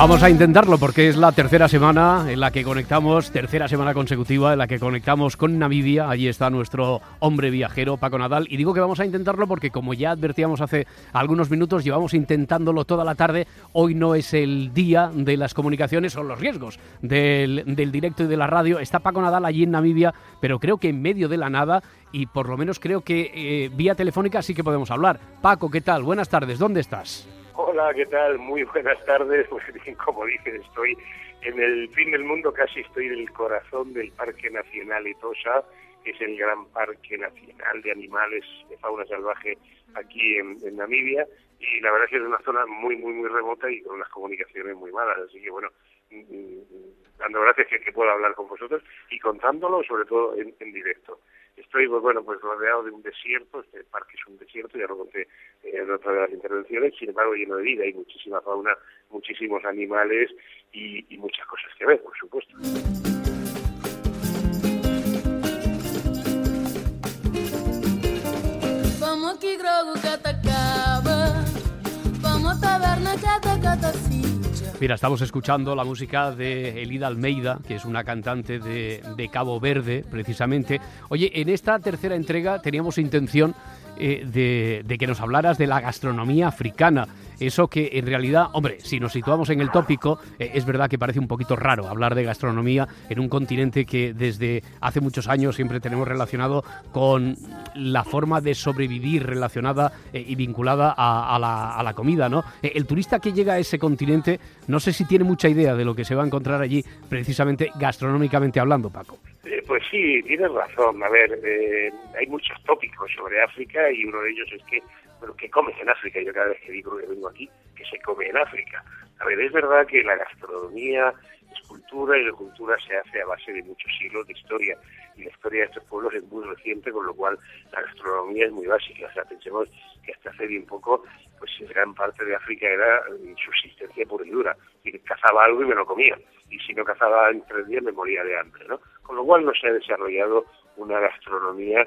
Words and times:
Vamos 0.00 0.22
a 0.22 0.30
intentarlo 0.30 0.78
porque 0.78 1.10
es 1.10 1.18
la 1.18 1.30
tercera 1.30 1.68
semana 1.68 2.24
en 2.26 2.40
la 2.40 2.50
que 2.50 2.64
conectamos, 2.64 3.30
tercera 3.32 3.68
semana 3.68 3.92
consecutiva 3.92 4.50
en 4.54 4.58
la 4.58 4.66
que 4.66 4.78
conectamos 4.78 5.36
con 5.36 5.58
Namibia. 5.58 6.08
Allí 6.08 6.26
está 6.26 6.48
nuestro 6.48 7.02
hombre 7.18 7.50
viajero, 7.50 7.98
Paco 7.98 8.16
Nadal. 8.16 8.46
Y 8.48 8.56
digo 8.56 8.72
que 8.72 8.80
vamos 8.80 8.98
a 8.98 9.04
intentarlo 9.04 9.46
porque, 9.46 9.70
como 9.70 9.92
ya 9.92 10.12
advertíamos 10.12 10.62
hace 10.62 10.86
algunos 11.12 11.50
minutos, 11.50 11.84
llevamos 11.84 12.14
intentándolo 12.14 12.86
toda 12.86 13.04
la 13.04 13.14
tarde. 13.14 13.46
Hoy 13.74 13.94
no 13.94 14.14
es 14.14 14.32
el 14.32 14.72
día 14.72 15.10
de 15.12 15.36
las 15.36 15.52
comunicaciones 15.52 16.16
o 16.16 16.22
los 16.22 16.40
riesgos 16.40 16.78
del, 17.02 17.62
directo 17.92 18.22
y 18.22 18.26
de 18.26 18.38
la 18.38 18.46
radio. 18.46 18.78
Está 18.78 19.00
Paco 19.00 19.20
Nadal 19.20 19.44
allí 19.44 19.64
en 19.64 19.72
Namibia, 19.72 20.14
pero 20.40 20.58
creo 20.58 20.78
que 20.78 20.88
en 20.88 21.02
medio 21.02 21.28
de 21.28 21.36
la 21.36 21.50
nada 21.50 21.82
y 22.10 22.24
por 22.24 22.48
lo 22.48 22.56
menos 22.56 22.80
creo 22.80 23.02
que 23.02 23.32
eh, 23.34 23.70
vía 23.76 23.94
telefónica 23.94 24.40
sí 24.40 24.54
que 24.54 24.64
podemos 24.64 24.90
hablar. 24.90 25.20
Paco, 25.42 25.70
¿qué 25.70 25.82
tal? 25.82 26.04
Buenas 26.04 26.30
tardes, 26.30 26.58
¿dónde 26.58 26.80
estás? 26.80 27.28
Hola, 27.62 27.92
¿qué 27.92 28.06
tal? 28.06 28.38
Muy 28.38 28.64
buenas 28.64 29.04
tardes. 29.04 29.46
Pues 29.50 29.62
como 29.98 30.24
dicen, 30.24 30.56
estoy 30.56 30.96
en 31.42 31.60
el 31.60 31.90
fin 31.90 32.10
del 32.10 32.24
mundo, 32.24 32.54
casi 32.54 32.80
estoy 32.80 33.08
en 33.08 33.18
el 33.18 33.30
corazón 33.32 33.92
del 33.92 34.10
Parque 34.12 34.48
Nacional 34.48 35.06
Etosa, 35.06 35.62
que 36.02 36.12
es 36.12 36.20
el 36.22 36.38
gran 36.38 36.64
parque 36.68 37.18
nacional 37.18 37.82
de 37.82 37.92
animales 37.92 38.44
de 38.70 38.78
fauna 38.78 39.04
salvaje 39.04 39.58
aquí 39.94 40.38
en, 40.38 40.56
Namibia. 40.74 41.26
Y 41.58 41.80
la 41.80 41.92
verdad 41.92 42.06
es 42.06 42.10
que 42.12 42.16
es 42.16 42.22
una 42.22 42.40
zona 42.40 42.64
muy, 42.64 42.96
muy, 42.96 43.12
muy 43.12 43.28
remota 43.28 43.70
y 43.70 43.82
con 43.82 43.96
unas 43.96 44.08
comunicaciones 44.08 44.74
muy 44.74 44.90
malas. 44.90 45.18
Así 45.18 45.38
que 45.42 45.50
bueno, 45.50 45.68
mm, 46.10 46.16
mm, 46.16 47.18
dando 47.18 47.42
gracias 47.42 47.66
que, 47.68 47.80
que 47.80 47.92
pueda 47.92 48.12
hablar 48.12 48.34
con 48.36 48.48
vosotros 48.48 48.82
y 49.10 49.18
contándolo 49.18 49.82
sobre 49.82 50.06
todo 50.06 50.34
en 50.34 50.72
directo. 50.72 51.20
Estoy, 51.60 51.88
pues, 51.88 52.02
bueno, 52.02 52.24
pues 52.24 52.40
rodeado 52.40 52.82
de 52.82 52.90
un 52.90 53.02
desierto, 53.02 53.60
este 53.60 53.84
parque 53.84 54.16
es 54.18 54.26
un 54.26 54.38
desierto, 54.38 54.78
ya 54.78 54.86
lo 54.86 54.96
conté 54.96 55.28
en 55.62 55.90
otra 55.90 56.12
de 56.12 56.20
las 56.20 56.30
intervenciones, 56.30 56.94
sin 56.98 57.10
embargo 57.10 57.34
lleno 57.34 57.56
de 57.56 57.62
vida, 57.62 57.84
hay 57.84 57.92
muchísima 57.92 58.40
fauna, 58.40 58.76
muchísimos 59.10 59.62
animales 59.64 60.30
y, 60.72 61.04
muchas 61.18 61.46
cosas 61.46 61.70
que 61.78 61.84
ver, 61.84 62.02
por 62.02 62.16
supuesto. 62.16 62.56
Vamos 69.00 69.36
aquí, 69.36 69.56
Grogu, 69.58 69.94
Vamos 72.22 72.60
taberna, 72.60 73.14
cata, 73.20 73.60
cata, 73.60 73.92
Mira, 74.80 74.94
estamos 74.94 75.20
escuchando 75.20 75.74
la 75.74 75.84
música 75.84 76.32
de 76.32 76.82
Elida 76.82 77.06
Almeida, 77.06 77.58
que 77.66 77.76
es 77.76 77.84
una 77.84 78.02
cantante 78.04 78.58
de, 78.58 79.28
Cabo 79.30 79.60
Verde, 79.60 80.04
precisamente. 80.10 80.80
Oye, 81.08 81.30
en 81.34 81.48
esta 81.48 81.78
tercera 81.78 82.14
entrega 82.14 82.60
teníamos 82.62 82.98
intención 82.98 83.54
eh, 83.98 84.24
de, 84.86 84.98
que 84.98 85.06
nos 85.06 85.20
hablaras 85.20 85.58
de 85.58 85.66
la 85.66 85.80
gastronomía 85.80 86.48
africana. 86.48 87.06
Eso 87.40 87.68
que 87.68 87.90
en 87.94 88.06
realidad, 88.06 88.48
hombre, 88.52 88.78
si 88.80 89.00
nos 89.00 89.12
situamos 89.12 89.48
en 89.50 89.60
el 89.60 89.70
tópico, 89.70 90.20
eh, 90.38 90.50
es 90.54 90.66
verdad 90.66 90.88
que 90.88 90.98
parece 90.98 91.18
un 91.18 91.26
poquito 91.26 91.56
raro 91.56 91.88
hablar 91.88 92.14
de 92.14 92.22
gastronomía 92.22 92.86
en 93.08 93.18
un 93.18 93.28
continente 93.28 93.86
que 93.86 94.12
desde 94.12 94.62
hace 94.80 95.00
muchos 95.00 95.26
años 95.26 95.56
siempre 95.56 95.80
tenemos 95.80 96.06
relacionado 96.06 96.62
con 96.92 97.36
la 97.74 98.04
forma 98.04 98.40
de 98.40 98.54
sobrevivir 98.54 99.26
relacionada 99.26 99.92
eh, 100.12 100.22
y 100.26 100.34
vinculada 100.34 100.94
a, 100.96 101.38
la, 101.38 101.76
a, 101.76 101.82
la, 101.82 101.94
comida, 101.94 102.28
¿no? 102.28 102.44
el 102.62 102.86
turista 102.86 103.18
que 103.18 103.32
llega 103.32 103.54
a 103.54 103.58
ese 103.58 103.78
continente, 103.78 104.38
no 104.68 104.78
sé 104.78 104.92
si 104.92 105.06
tiene 105.06 105.24
mucha 105.24 105.48
idea 105.48 105.74
de 105.74 105.84
lo 105.84 105.94
que 105.94 106.04
se 106.04 106.14
va 106.14 106.22
a 106.22 106.26
encontrar 106.26 106.60
allí, 106.60 106.84
precisamente 107.08 107.70
gastronómicamente 107.78 108.60
hablando, 108.60 108.90
Paco. 108.90 109.18
Eh, 109.44 109.62
pues 109.66 109.82
sí, 109.90 110.22
tienes 110.24 110.50
razón. 110.52 111.02
A 111.02 111.08
ver, 111.08 111.38
eh, 111.42 111.90
hay 112.18 112.26
muchos 112.26 112.62
tópicos 112.64 113.10
sobre 113.16 113.42
África 113.42 113.90
y 113.90 114.04
uno 114.04 114.20
de 114.20 114.30
ellos 114.30 114.48
es 114.52 114.62
que, 114.64 114.82
bueno, 115.20 115.36
¿qué 115.36 115.48
comes 115.50 115.78
en 115.80 115.88
África? 115.88 116.20
Yo 116.20 116.32
cada 116.32 116.48
vez 116.48 116.60
que 116.62 116.72
digo 116.72 116.96
que 116.96 117.06
vengo 117.06 117.28
aquí, 117.28 117.48
que 117.76 117.84
se 117.84 118.00
come 118.00 118.26
en 118.26 118.36
África. 118.36 118.82
A 119.20 119.26
ver, 119.26 119.38
es 119.40 119.52
verdad 119.52 119.86
que 119.86 120.02
la 120.02 120.16
gastronomía 120.16 121.12
es 121.52 121.68
cultura 121.68 122.16
y 122.18 122.24
la 122.24 122.32
cultura 122.32 122.76
se 122.86 122.96
hace 122.96 123.20
a 123.20 123.26
base 123.26 123.52
de 123.52 123.62
muchos 123.62 123.90
siglos 123.98 124.26
de 124.26 124.32
historia 124.32 124.78
y 125.16 125.24
la 125.24 125.30
historia 125.30 125.60
de 125.60 125.66
estos 125.66 125.84
pueblos 125.84 126.14
es 126.14 126.24
muy 126.24 126.44
reciente, 126.44 126.90
con 126.90 127.04
lo 127.06 127.14
cual 127.14 127.38
la 127.72 127.82
gastronomía 127.82 128.46
es 128.46 128.52
muy 128.52 128.66
básica. 128.66 129.06
O 129.06 129.12
sea, 129.12 129.24
pensemos 129.24 129.68
que 130.04 130.12
hasta 130.12 130.30
hace 130.30 130.46
bien 130.46 130.64
poco, 130.64 131.04
pues 131.38 131.50
gran 131.68 131.94
parte 131.94 132.24
de 132.24 132.34
África 132.34 132.66
era 132.66 133.02
subsistencia 133.44 134.06
pura 134.06 134.26
y 134.26 134.30
dura. 134.30 134.56
Y 134.84 134.98
cazaba 135.00 135.44
algo 135.44 135.62
y 135.62 135.66
me 135.66 135.74
lo 135.74 135.84
comía. 135.84 136.18
Y 136.48 136.58
si 136.60 136.72
no 136.72 136.84
cazaba 136.84 137.30
en 137.30 137.42
tres 137.46 137.66
días 137.66 137.82
me 137.82 137.92
moría 137.92 138.24
de 138.24 138.38
hambre, 138.38 138.64
¿no? 138.66 138.80
Con 139.02 139.16
lo 139.16 139.24
cual 139.24 139.44
no 139.44 139.52
se 139.54 139.68
ha 139.68 139.72
desarrollado 139.72 140.46
una 140.76 140.98
gastronomía 140.98 141.86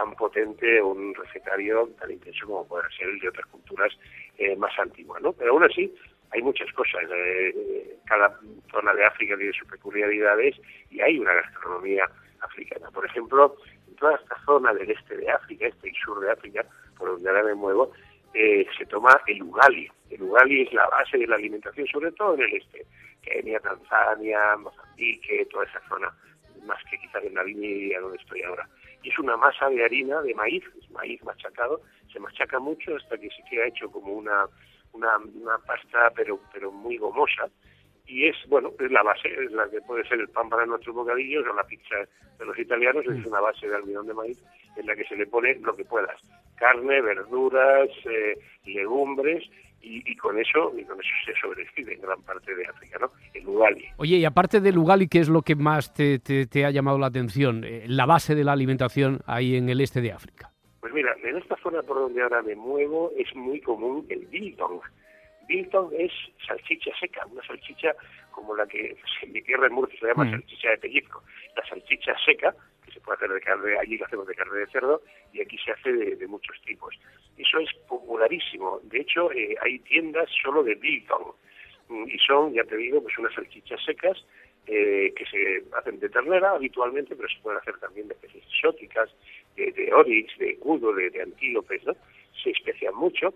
tan 0.00 0.14
potente 0.14 0.80
un 0.80 1.14
recetario 1.14 1.90
tan 2.00 2.10
intenso 2.10 2.46
como 2.46 2.66
puede 2.66 2.88
ser 2.96 3.06
el 3.08 3.18
de 3.20 3.28
otras 3.28 3.46
culturas 3.46 3.92
eh, 4.38 4.56
más 4.56 4.72
antiguas, 4.78 5.20
¿no? 5.20 5.32
Pero 5.34 5.52
aún 5.52 5.64
así 5.64 5.94
hay 6.30 6.40
muchas 6.40 6.72
cosas. 6.72 7.02
Eh, 7.12 7.98
cada 8.06 8.34
zona 8.70 8.94
de 8.94 9.04
África 9.04 9.36
tiene 9.36 9.52
sus 9.52 9.68
peculiaridades 9.68 10.56
y 10.90 11.02
hay 11.02 11.18
una 11.18 11.34
gastronomía 11.34 12.04
africana. 12.40 12.90
Por 12.90 13.04
ejemplo, 13.04 13.56
en 13.88 13.96
toda 13.96 14.14
esta 14.14 14.42
zona 14.46 14.72
del 14.72 14.90
este 14.90 15.18
de 15.18 15.30
África, 15.30 15.66
este 15.66 15.90
y 15.90 15.94
sur 15.94 16.18
de 16.20 16.32
África, 16.32 16.64
por 16.96 17.10
donde 17.10 17.28
ahora 17.28 17.42
me 17.42 17.54
muevo, 17.54 17.92
eh, 18.32 18.66
se 18.78 18.86
toma 18.86 19.20
el 19.26 19.42
ugali. 19.42 19.90
El 20.08 20.22
ugali 20.22 20.62
es 20.62 20.72
la 20.72 20.88
base 20.88 21.18
de 21.18 21.26
la 21.26 21.36
alimentación, 21.36 21.86
sobre 21.88 22.10
todo 22.12 22.36
en 22.36 22.42
el 22.42 22.54
este. 22.54 22.86
Kenia, 23.20 23.60
Tanzania, 23.60 24.56
Mozambique, 24.56 25.46
toda 25.50 25.66
esa 25.66 25.80
zona 25.90 26.10
más 26.64 26.78
que 26.90 26.98
quizás 26.98 27.22
en 27.22 27.34
la 27.34 27.44
línea 27.44 28.00
donde 28.00 28.16
estoy 28.16 28.42
ahora. 28.42 28.66
Y 29.02 29.10
es 29.10 29.18
una 29.18 29.36
masa 29.36 29.68
de 29.68 29.84
harina 29.84 30.20
de 30.22 30.34
maíz, 30.34 30.64
es 30.78 30.90
maíz 30.90 31.22
machacado, 31.24 31.80
se 32.12 32.20
machaca 32.20 32.58
mucho 32.58 32.96
hasta 32.96 33.16
que 33.18 33.28
se 33.30 33.42
queda 33.48 33.66
hecho 33.66 33.90
como 33.90 34.12
una, 34.12 34.46
una, 34.92 35.16
una 35.16 35.58
pasta 35.58 36.10
pero, 36.14 36.38
pero 36.52 36.70
muy 36.70 36.98
gomosa, 36.98 37.48
y 38.10 38.26
es, 38.26 38.36
bueno, 38.48 38.72
es 38.78 38.90
la 38.90 39.04
base, 39.04 39.28
es 39.28 39.52
la 39.52 39.70
que 39.70 39.80
puede 39.82 40.06
ser 40.08 40.18
el 40.18 40.28
pan 40.28 40.48
para 40.48 40.66
nuestros 40.66 40.94
bocadillos 40.96 41.46
o 41.46 41.54
la 41.54 41.62
pizza 41.62 41.94
de 42.38 42.44
los 42.44 42.58
italianos, 42.58 43.06
es 43.06 43.24
una 43.24 43.40
base 43.40 43.68
de 43.68 43.76
almidón 43.76 44.08
de 44.08 44.14
maíz 44.14 44.44
en 44.76 44.86
la 44.86 44.96
que 44.96 45.04
se 45.04 45.14
le 45.14 45.26
pone 45.26 45.54
lo 45.60 45.76
que 45.76 45.84
puedas, 45.84 46.20
carne, 46.56 47.00
verduras, 47.00 47.88
eh, 48.06 48.36
legumbres, 48.64 49.44
y, 49.82 50.16
con 50.16 50.38
eso 50.38 50.72
y 50.76 50.84
con 50.84 51.00
eso 51.00 51.10
se 51.24 51.34
sobrevive 51.40 51.94
en 51.94 52.00
gran 52.02 52.22
parte 52.22 52.54
de 52.54 52.66
África, 52.66 52.98
¿no? 53.00 53.10
El 53.34 53.46
ugali. 53.48 53.86
Oye, 53.96 54.16
y 54.16 54.24
aparte 54.24 54.60
del 54.60 54.78
ugali, 54.78 55.08
¿qué 55.08 55.18
es 55.18 55.28
lo 55.28 55.42
que 55.42 55.54
más 55.54 55.92
te, 55.94 56.18
te, 56.18 56.64
ha 56.64 56.70
llamado 56.70 56.98
la 56.98 57.06
atención? 57.06 57.64
Eh, 57.64 57.84
la 57.86 58.06
base 58.06 58.34
de 58.34 58.44
la 58.44 58.52
alimentación 58.52 59.20
ahí 59.26 59.56
en 59.56 59.68
el 59.68 59.80
este 59.80 60.00
de 60.00 60.12
África. 60.12 60.50
Pues 60.80 60.92
mira, 60.92 61.14
en 61.22 61.36
esta 61.36 61.56
zona 61.62 61.82
por 61.82 61.98
donde 61.98 62.22
ahora 62.22 62.42
me 62.42 62.54
muevo 62.54 63.12
es 63.16 63.34
muy 63.34 63.60
común 63.60 64.06
el 64.08 64.26
biltong. 64.26 64.80
Biltong 65.46 65.92
es 65.98 66.12
salchicha 66.46 66.92
seca, 67.00 67.26
una 67.26 67.42
salchicha 67.42 67.94
como 68.30 68.56
la 68.56 68.66
que 68.66 68.96
en 69.22 69.32
mi 69.32 69.42
tierra 69.42 69.66
en 69.66 69.74
Murcia 69.74 69.98
se 69.98 70.06
llama 70.06 70.24
mm. 70.24 70.30
salchicha 70.30 70.70
de 70.70 70.78
pellizco. 70.78 71.22
La 71.56 71.66
salchicha 71.66 72.14
seca, 72.24 72.54
que 72.84 72.92
se 72.92 73.00
puede 73.00 73.16
hacer 73.16 73.30
de 73.30 73.40
carne, 73.40 73.78
allí 73.78 73.98
lo 73.98 74.06
hacemos 74.06 74.26
de 74.26 74.34
carne 74.34 74.58
de 74.58 74.66
cerdo, 74.68 75.02
y 75.32 75.40
aquí 75.40 75.58
se 75.58 75.72
hace 75.72 75.92
de, 75.92 76.26
muchos 76.26 76.56
tipos. 76.64 76.94
Popularísimo. 78.20 78.80
De 78.82 79.00
hecho, 79.00 79.32
eh, 79.32 79.56
hay 79.62 79.78
tiendas 79.78 80.28
solo 80.42 80.62
de 80.62 80.74
biltong. 80.74 81.32
Mm, 81.88 82.04
y 82.06 82.18
son, 82.18 82.52
ya 82.52 82.64
te 82.64 82.76
digo, 82.76 83.02
pues 83.02 83.16
unas 83.16 83.32
salchichas 83.32 83.82
secas 83.82 84.22
eh, 84.66 85.10
que 85.16 85.24
se 85.24 85.64
hacen 85.74 85.98
de 85.98 86.10
ternera 86.10 86.50
habitualmente, 86.50 87.16
pero 87.16 87.28
se 87.28 87.40
pueden 87.40 87.60
hacer 87.60 87.78
también 87.78 88.08
de 88.08 88.14
especies 88.14 88.44
exóticas, 88.44 89.08
de, 89.56 89.72
de 89.72 89.90
orix, 89.94 90.36
de 90.36 90.52
gudo, 90.56 90.92
de, 90.92 91.08
de 91.08 91.22
antílopes, 91.22 91.82
¿no? 91.84 91.94
Se 92.44 92.50
especian 92.50 92.94
mucho 92.94 93.32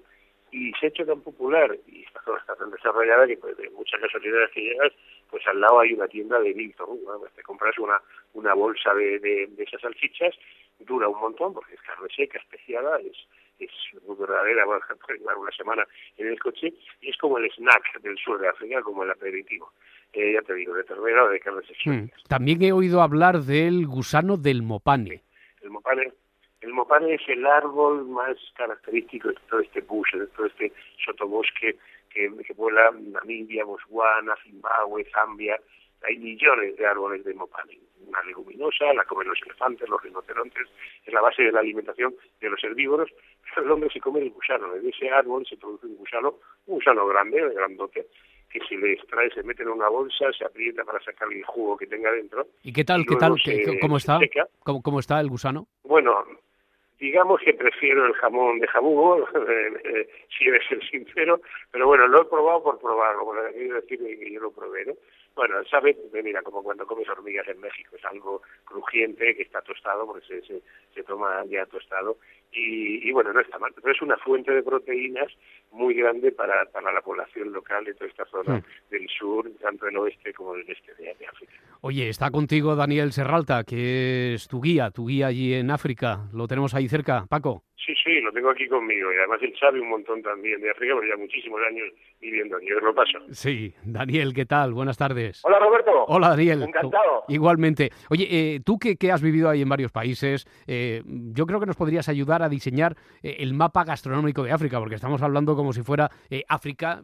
y 0.52 0.70
se 0.78 0.86
ha 0.86 0.88
hecho 0.90 1.06
tan 1.06 1.22
popular 1.22 1.74
y 1.86 2.04
esta 2.04 2.22
zona 2.22 2.38
está 2.40 2.54
tan 2.54 2.70
desarrollada 2.70 3.26
que 3.26 3.38
pues, 3.38 3.56
de 3.56 3.70
muchas 3.70 3.98
casualidades 4.02 4.50
que 4.50 4.60
llegas, 4.60 4.92
pues 5.30 5.46
al 5.46 5.60
lado 5.60 5.80
hay 5.80 5.94
una 5.94 6.08
tienda 6.08 6.38
de 6.40 6.52
Milton, 6.52 6.98
pues, 7.18 7.32
te 7.32 7.42
compras 7.42 7.78
una, 7.78 8.00
una 8.34 8.52
bolsa 8.52 8.92
de, 8.92 9.18
de, 9.18 9.48
esas 9.56 9.80
salchichas, 9.80 10.34
dura 10.80 11.08
un 11.08 11.18
montón 11.18 11.54
porque 11.54 11.72
es 11.72 11.80
carne 11.80 12.08
seca, 12.14 12.38
especiada, 12.38 13.00
es, 13.00 13.16
es 13.64 14.18
verdadera, 14.18 14.64
por 14.64 14.78
ejemplo, 14.78 15.16
llevar 15.16 15.36
una 15.38 15.52
semana 15.52 15.84
en 16.16 16.28
el 16.28 16.38
coche, 16.38 16.72
y 17.00 17.10
es 17.10 17.16
como 17.18 17.38
el 17.38 17.50
snack 17.52 18.00
del 18.00 18.16
sur 18.18 18.38
de 18.40 18.48
África, 18.48 18.82
como 18.82 19.04
el 19.04 19.10
aperitivo. 19.10 19.72
eh, 20.14 20.32
ya 20.34 20.42
te 20.42 20.54
digo, 20.54 20.74
de 20.74 20.84
ternera 20.84 21.24
o 21.24 21.28
de 21.28 21.40
carnes. 21.40 21.64
Hmm. 21.84 22.04
También 22.28 22.62
he 22.62 22.72
oído 22.72 23.02
hablar 23.02 23.40
del 23.40 23.86
gusano 23.86 24.36
del 24.36 24.62
mopane. 24.62 25.22
El 25.62 25.70
mopane, 25.70 26.12
el 26.60 26.72
mopane 26.72 27.14
es 27.14 27.22
el 27.28 27.44
árbol 27.46 28.06
más 28.06 28.36
característico 28.56 29.28
de 29.28 29.36
todo 29.48 29.60
este 29.60 29.80
bush, 29.80 30.12
de 30.14 30.26
todo 30.28 30.46
este 30.46 30.72
sotobosque 31.04 31.76
que, 32.10 32.30
que 32.46 32.52
vuela 32.54 32.90
Namibia, 32.92 33.64
Botswana, 33.64 34.34
Zimbabue, 34.44 35.04
Zambia. 35.12 35.58
Hay 36.06 36.18
millones 36.18 36.76
de 36.76 36.86
árboles 36.86 37.24
de 37.24 37.34
mopane. 37.34 37.78
Una 38.06 38.22
leguminosa, 38.22 38.92
la 38.92 39.04
comen 39.04 39.28
los 39.28 39.40
elefantes, 39.42 39.88
los 39.88 40.02
rinocerontes, 40.02 40.68
es 41.04 41.12
la 41.12 41.22
base 41.22 41.42
de 41.42 41.52
la 41.52 41.60
alimentación 41.60 42.14
de 42.40 42.50
los 42.50 42.62
herbívoros. 42.62 43.10
El 43.56 43.70
hombre 43.70 43.90
se 43.92 44.00
come 44.00 44.20
el 44.20 44.30
gusano. 44.30 44.72
De 44.72 44.88
ese 44.88 45.10
árbol 45.10 45.46
se 45.46 45.56
produce 45.56 45.86
un 45.86 45.96
gusano, 45.96 46.34
un 46.66 46.74
gusano 46.76 47.06
grande, 47.06 47.40
grandote, 47.54 48.06
que 48.50 48.60
se 48.68 48.76
le 48.76 48.92
extrae, 48.92 49.30
se 49.30 49.42
mete 49.42 49.62
en 49.62 49.70
una 49.70 49.88
bolsa, 49.88 50.32
se 50.32 50.44
aprieta 50.44 50.84
para 50.84 51.00
sacar 51.02 51.32
el 51.32 51.44
jugo 51.44 51.76
que 51.76 51.86
tenga 51.86 52.10
dentro. 52.12 52.46
¿Y 52.62 52.72
qué 52.72 52.84
tal, 52.84 53.04
qué 53.06 53.16
tal, 53.16 53.36
cómo 53.80 53.96
está? 53.96 54.18
¿Cómo, 54.60 54.82
¿Cómo, 54.82 55.00
está 55.00 55.20
el 55.20 55.28
gusano? 55.28 55.66
Bueno, 55.82 56.24
digamos 56.98 57.40
que 57.40 57.54
prefiero 57.54 58.06
el 58.06 58.14
jamón 58.14 58.60
de 58.60 58.66
jabugo, 58.68 59.28
si 60.38 60.48
eres 60.48 60.66
ser 60.68 60.82
sincero, 60.88 61.40
pero 61.70 61.86
bueno, 61.86 62.06
lo 62.06 62.22
he 62.22 62.24
probado 62.26 62.62
por 62.62 62.78
probarlo, 62.78 63.24
por 63.24 63.52
decir 63.52 63.98
que 63.98 64.32
yo 64.32 64.40
lo 64.40 64.52
probé, 64.52 64.86
¿no? 64.86 64.94
Bueno, 65.34 65.56
sabe, 65.68 65.96
mira, 66.22 66.42
como 66.42 66.62
cuando 66.62 66.86
comes 66.86 67.08
hormigas 67.08 67.48
en 67.48 67.60
México, 67.60 67.96
es 67.96 68.04
algo 68.04 68.42
crujiente 68.64 69.34
que 69.34 69.42
está 69.42 69.60
tostado, 69.62 70.06
porque 70.06 70.26
se, 70.26 70.42
se, 70.42 70.62
se 70.94 71.02
toma 71.02 71.44
ya 71.46 71.66
tostado, 71.66 72.18
y, 72.52 73.08
y, 73.08 73.12
bueno, 73.12 73.32
no 73.32 73.40
está 73.40 73.58
mal, 73.58 73.72
pero 73.74 73.92
es 73.92 74.00
una 74.00 74.16
fuente 74.18 74.52
de 74.52 74.62
proteínas 74.62 75.32
muy 75.72 75.94
grande 75.94 76.30
para, 76.30 76.64
para 76.66 76.92
la 76.92 77.00
población 77.00 77.52
local 77.52 77.84
de 77.84 77.94
toda 77.94 78.08
esta 78.08 78.24
zona 78.26 78.58
hmm. 78.58 78.90
del 78.90 79.08
sur, 79.08 79.50
tanto 79.60 79.86
del 79.86 79.96
oeste 79.96 80.32
como 80.32 80.54
del 80.54 80.70
este 80.70 80.94
de, 80.94 81.14
de, 81.18 81.26
África. 81.26 81.52
Oye, 81.80 82.08
está 82.08 82.30
contigo 82.30 82.76
Daniel 82.76 83.12
Serralta, 83.12 83.64
que 83.64 84.34
es 84.34 84.46
tu 84.46 84.60
guía, 84.60 84.90
tu 84.92 85.08
guía 85.08 85.26
allí 85.26 85.54
en 85.54 85.70
África. 85.70 86.28
Lo 86.32 86.46
tenemos 86.46 86.74
ahí 86.74 86.88
cerca, 86.88 87.26
Paco. 87.28 87.64
Sí, 87.84 87.92
sí, 88.02 88.20
lo 88.20 88.32
tengo 88.32 88.50
aquí 88.50 88.66
conmigo 88.66 89.12
y 89.12 89.16
además 89.16 89.42
él 89.42 89.54
sabe 89.58 89.80
un 89.80 89.88
montón 89.88 90.22
también 90.22 90.60
de 90.60 90.70
África, 90.70 90.94
porque 90.94 91.08
ya 91.08 91.16
muchísimos 91.16 91.60
años 91.68 91.92
lo 92.30 92.94
paso. 92.94 93.18
Sí, 93.30 93.74
Daniel, 93.84 94.32
¿qué 94.34 94.46
tal? 94.46 94.72
Buenas 94.72 94.96
tardes. 94.96 95.40
Hola 95.44 95.58
Roberto. 95.58 95.90
Hola 96.06 96.30
Daniel. 96.30 96.62
Encantado. 96.62 97.24
Igualmente. 97.28 97.90
Oye, 98.10 98.26
eh, 98.30 98.60
tú 98.64 98.78
que, 98.78 98.96
que, 98.96 99.12
has 99.12 99.22
vivido 99.22 99.48
ahí 99.48 99.62
en 99.62 99.68
varios 99.68 99.92
países, 99.92 100.46
eh, 100.66 101.02
yo 101.06 101.46
creo 101.46 101.60
que 101.60 101.66
nos 101.66 101.76
podrías 101.76 102.08
ayudar 102.08 102.42
a 102.42 102.48
diseñar 102.48 102.96
eh, 103.22 103.36
el 103.40 103.54
mapa 103.54 103.84
gastronómico 103.84 104.42
de 104.42 104.52
África, 104.52 104.78
porque 104.78 104.94
estamos 104.94 105.22
hablando 105.22 105.56
como 105.56 105.72
si 105.72 105.82
fuera 105.82 106.10
África, 106.48 107.02